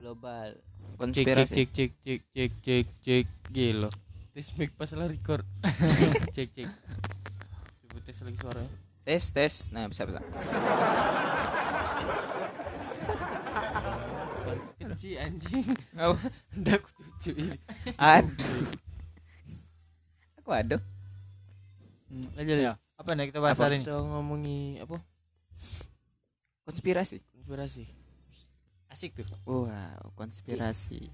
[0.00, 0.56] global.
[0.56, 3.90] Cek cek konspirasi cek cek cek cek cek cek gila.
[4.32, 5.44] Tes mic pas lah record
[6.34, 6.68] cek cek
[7.84, 8.72] coba tes lagi suaranya
[9.04, 9.54] tes tes.
[9.68, 10.20] Nah bisa bisa.
[14.80, 15.68] Kecil anjing.
[16.00, 16.16] Oh,
[16.56, 17.56] udah aku cucu ini
[18.00, 18.66] aduh.
[20.40, 20.82] Aku aduh.
[22.40, 22.72] Aja ya.
[22.96, 23.68] Apa nih kita bahas Apa?
[23.68, 23.84] hari ini?
[23.84, 24.96] kita ngomongi apa?
[26.64, 27.20] Konspirasi.
[27.36, 27.99] Konspirasi
[28.90, 29.26] Asik tuh.
[29.46, 31.06] wow konspirasi.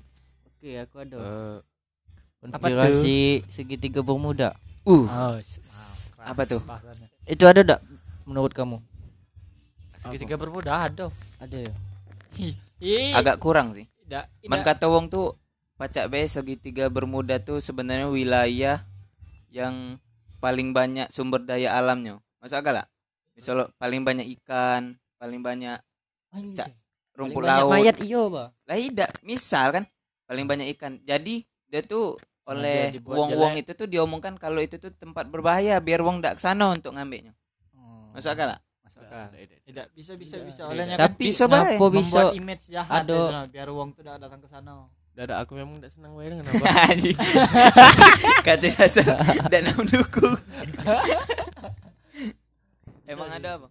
[0.49, 1.17] Oke aku ada.
[1.21, 1.59] Eh,
[2.41, 4.93] konspirasi segitiga bermuda uh.
[4.93, 6.61] Oh, wow, keras Apa tuh?
[6.63, 7.09] bahasannya.
[7.27, 7.81] itu ada enggak
[8.25, 8.79] menurut kamu?
[9.99, 11.11] Segitiga bermuda ada.
[11.43, 11.75] ada ya?
[13.19, 13.91] Agak kurang sih.
[14.07, 15.35] Tidak Man kata wong tuh
[15.77, 18.79] pacak be segitiga bermuda tuh sebenarnya wilayah
[19.51, 19.99] yang
[20.39, 22.23] paling banyak sumber daya alamnya.
[22.39, 22.87] Masuk akal lah?
[23.35, 25.77] Misal paling banyak ikan, paling banyak
[26.57, 26.69] Cak,
[27.17, 27.73] rumput Paling laut.
[27.73, 29.85] mayat iyo bah Lah tidak, misal kan
[30.25, 31.01] paling banyak ikan.
[31.03, 32.15] Jadi dia tuh
[32.47, 36.71] oleh wong-wong itu tuh diomongkan kalau itu tuh tempat berbahaya biar wong ndak ke sana
[36.71, 37.35] untuk ngambilnya.
[37.75, 38.61] Oh, Masuk akal lah?
[38.81, 39.35] masuk akal.
[39.67, 41.75] Tidak bisa bisa Tidak, bisa olehnya kan tapi bisa bae.
[41.75, 44.87] membuat image jahat di sana, biar uang tuh tidak datang ke sana.
[45.17, 47.17] Udah ada aku memang tidak senang bayar kenapa Anjing.
[48.45, 49.09] Kacau dasar
[49.49, 50.37] dan mendukung.
[53.07, 53.69] Emang ada apa?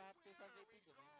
[0.00, 1.19] Satu sampai tiga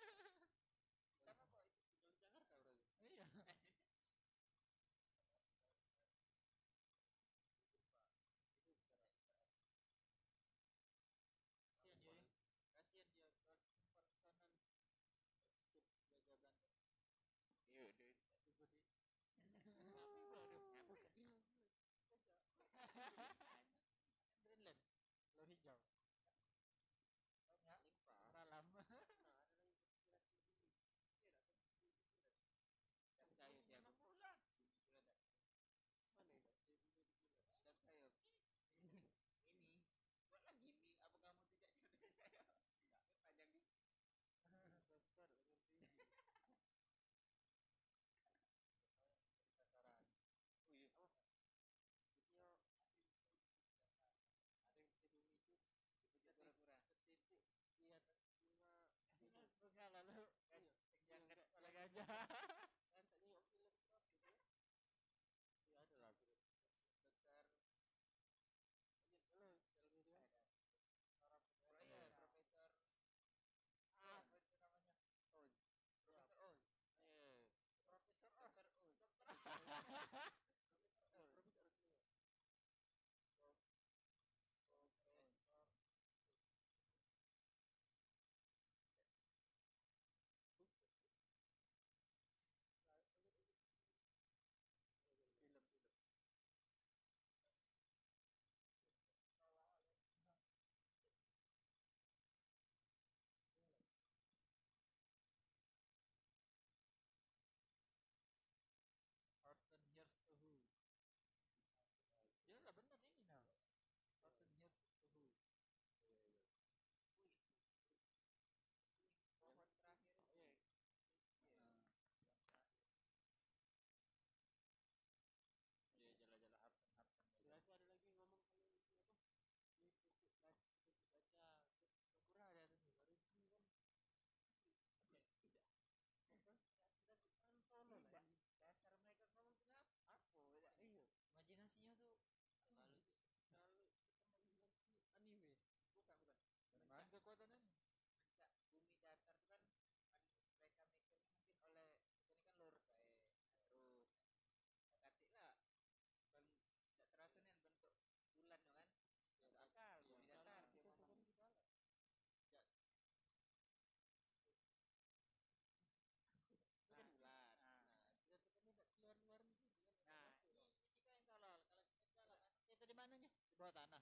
[173.73, 174.01] tanah.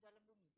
[0.00, 0.49] dalam dunia.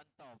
[0.00, 0.40] 湾到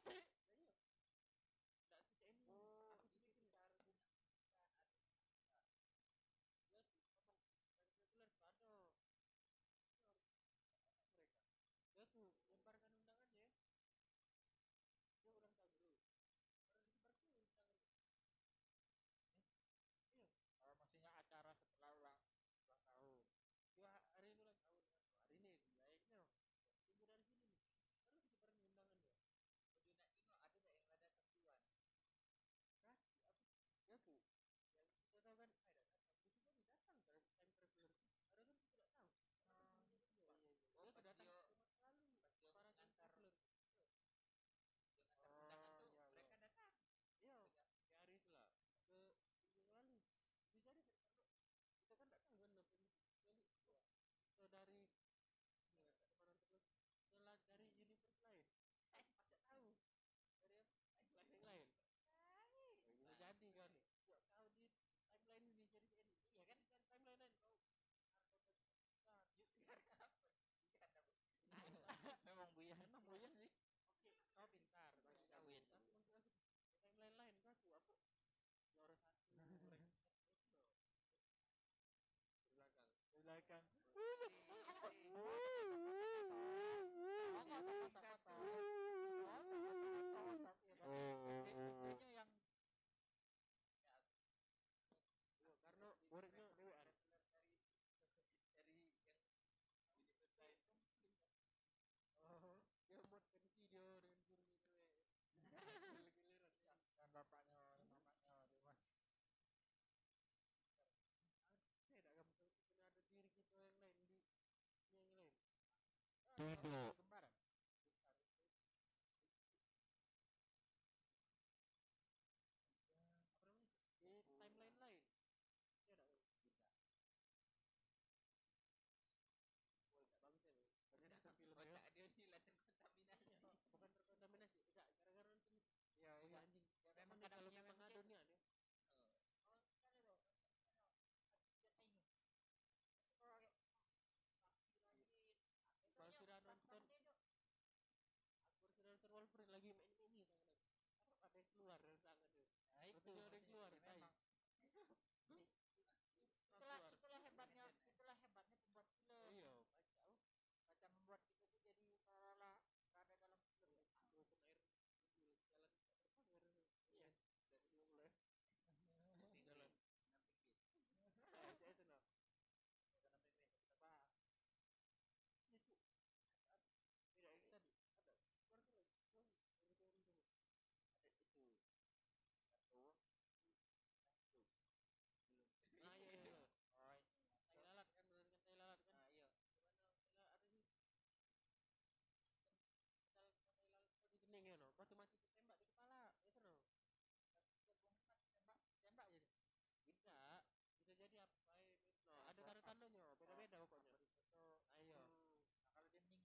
[0.06, 0.41] happened?
[83.52, 83.81] America
[116.42, 117.01] Tidak.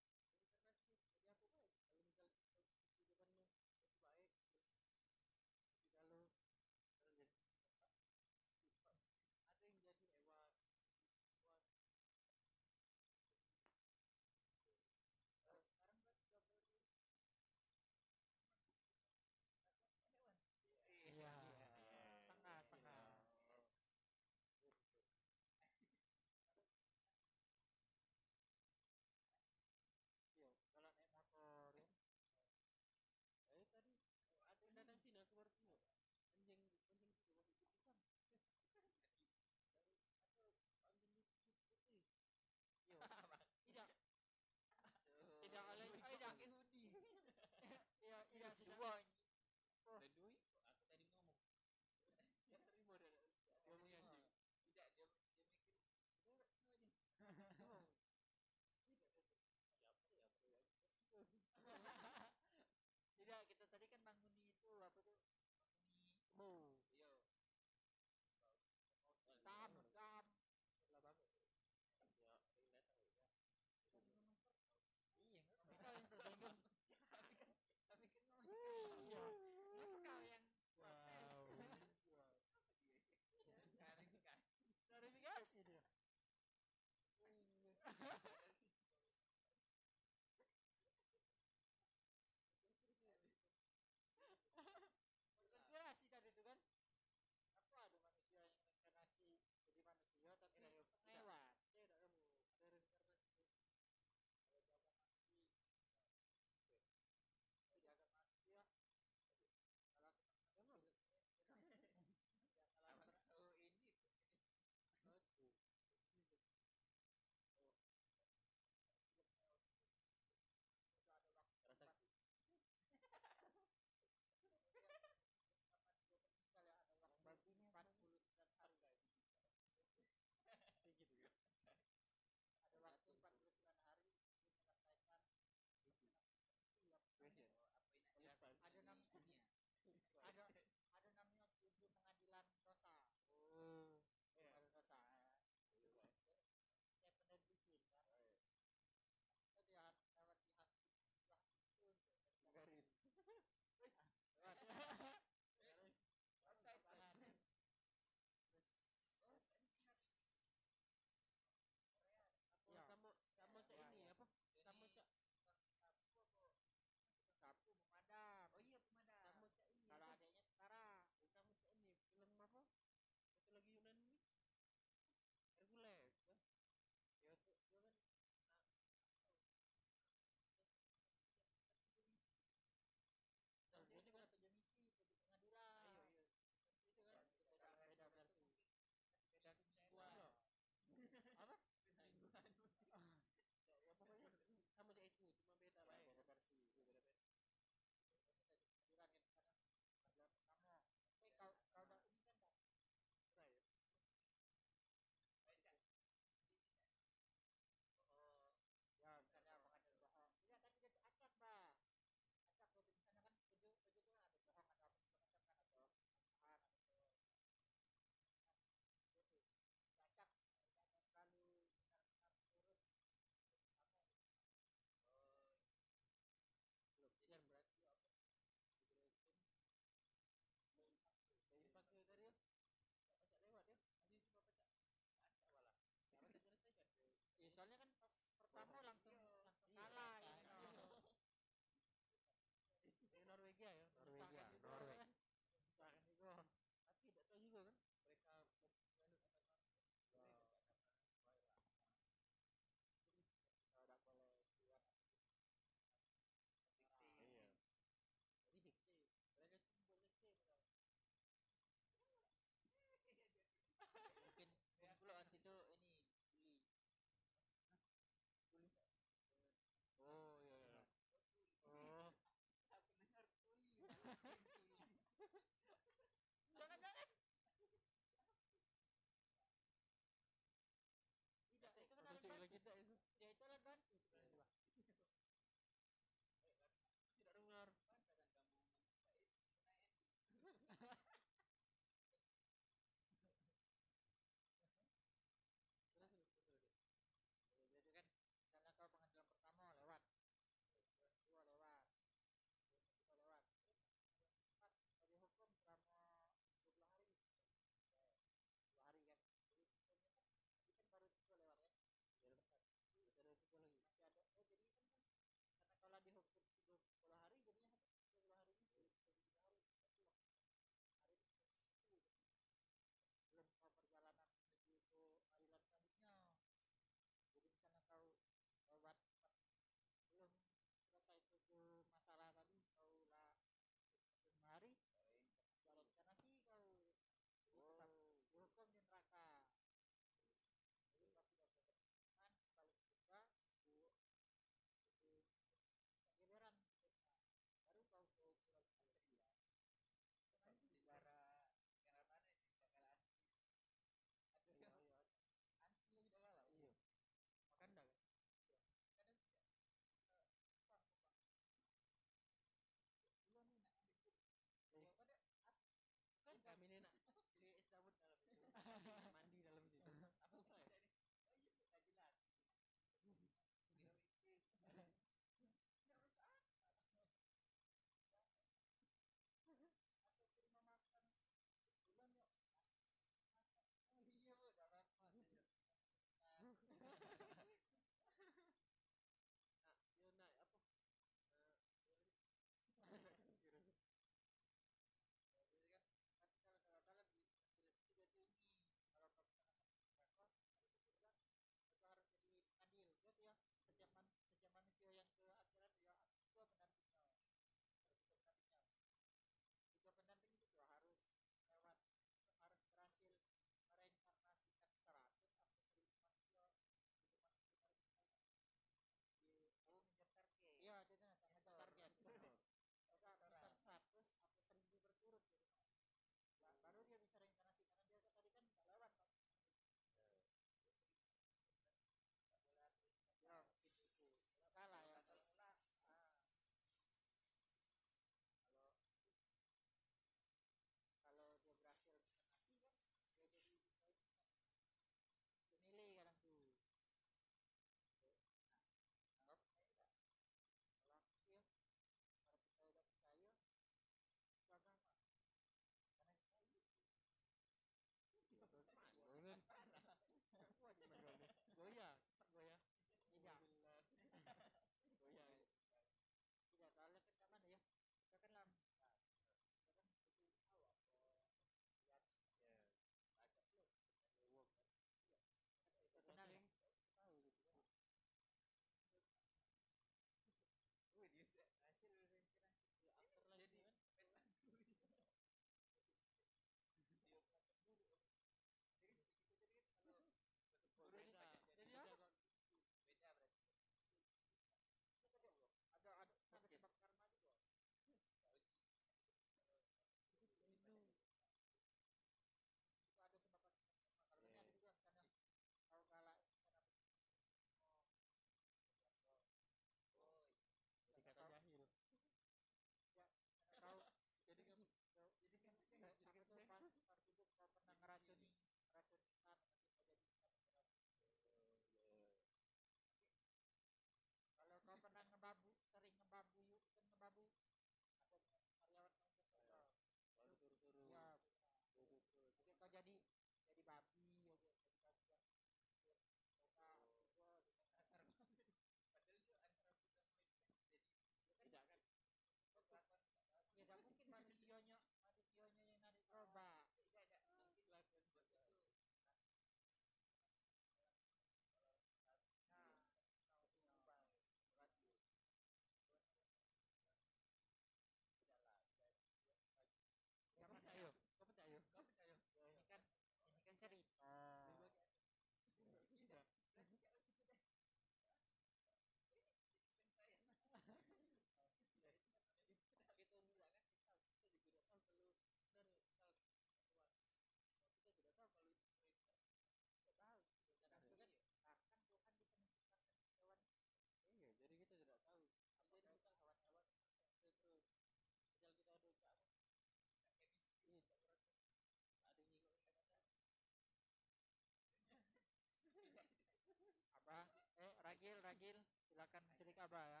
[599.12, 600.00] akan cerita apa ya.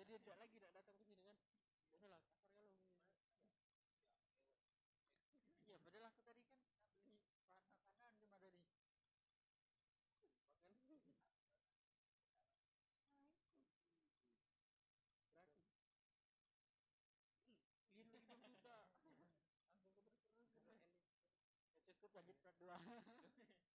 [0.00, 1.36] jadi tidak lagi tidak datang ke sini kan?
[1.92, 2.24] Nggak salah
[5.68, 6.56] ya padahal aku tadi kan
[7.04, 7.44] beli bahan
[7.92, 8.96] makanan cuma tadi makan
[15.28, 15.68] gratis.
[17.92, 18.80] Lihat lagi enam juta
[21.84, 22.80] ya cukup lanjut dua.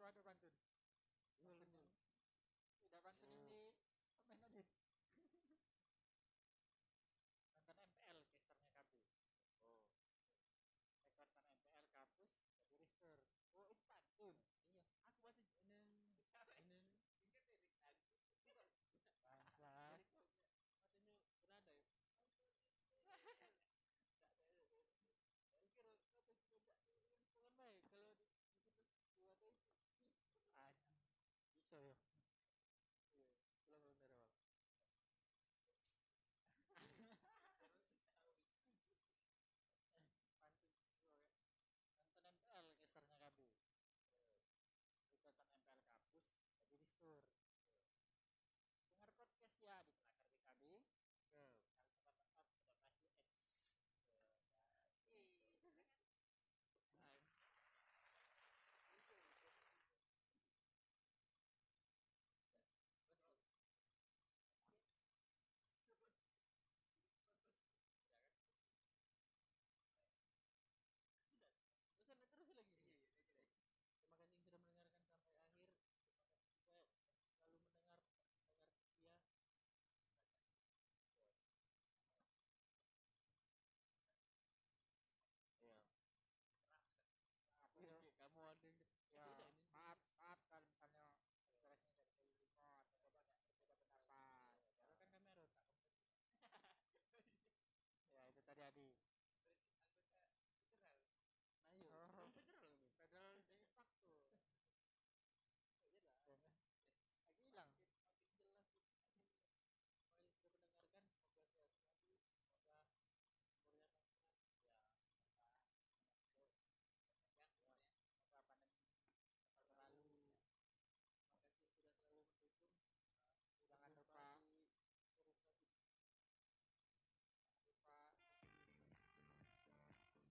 [0.00, 0.67] right, right, right.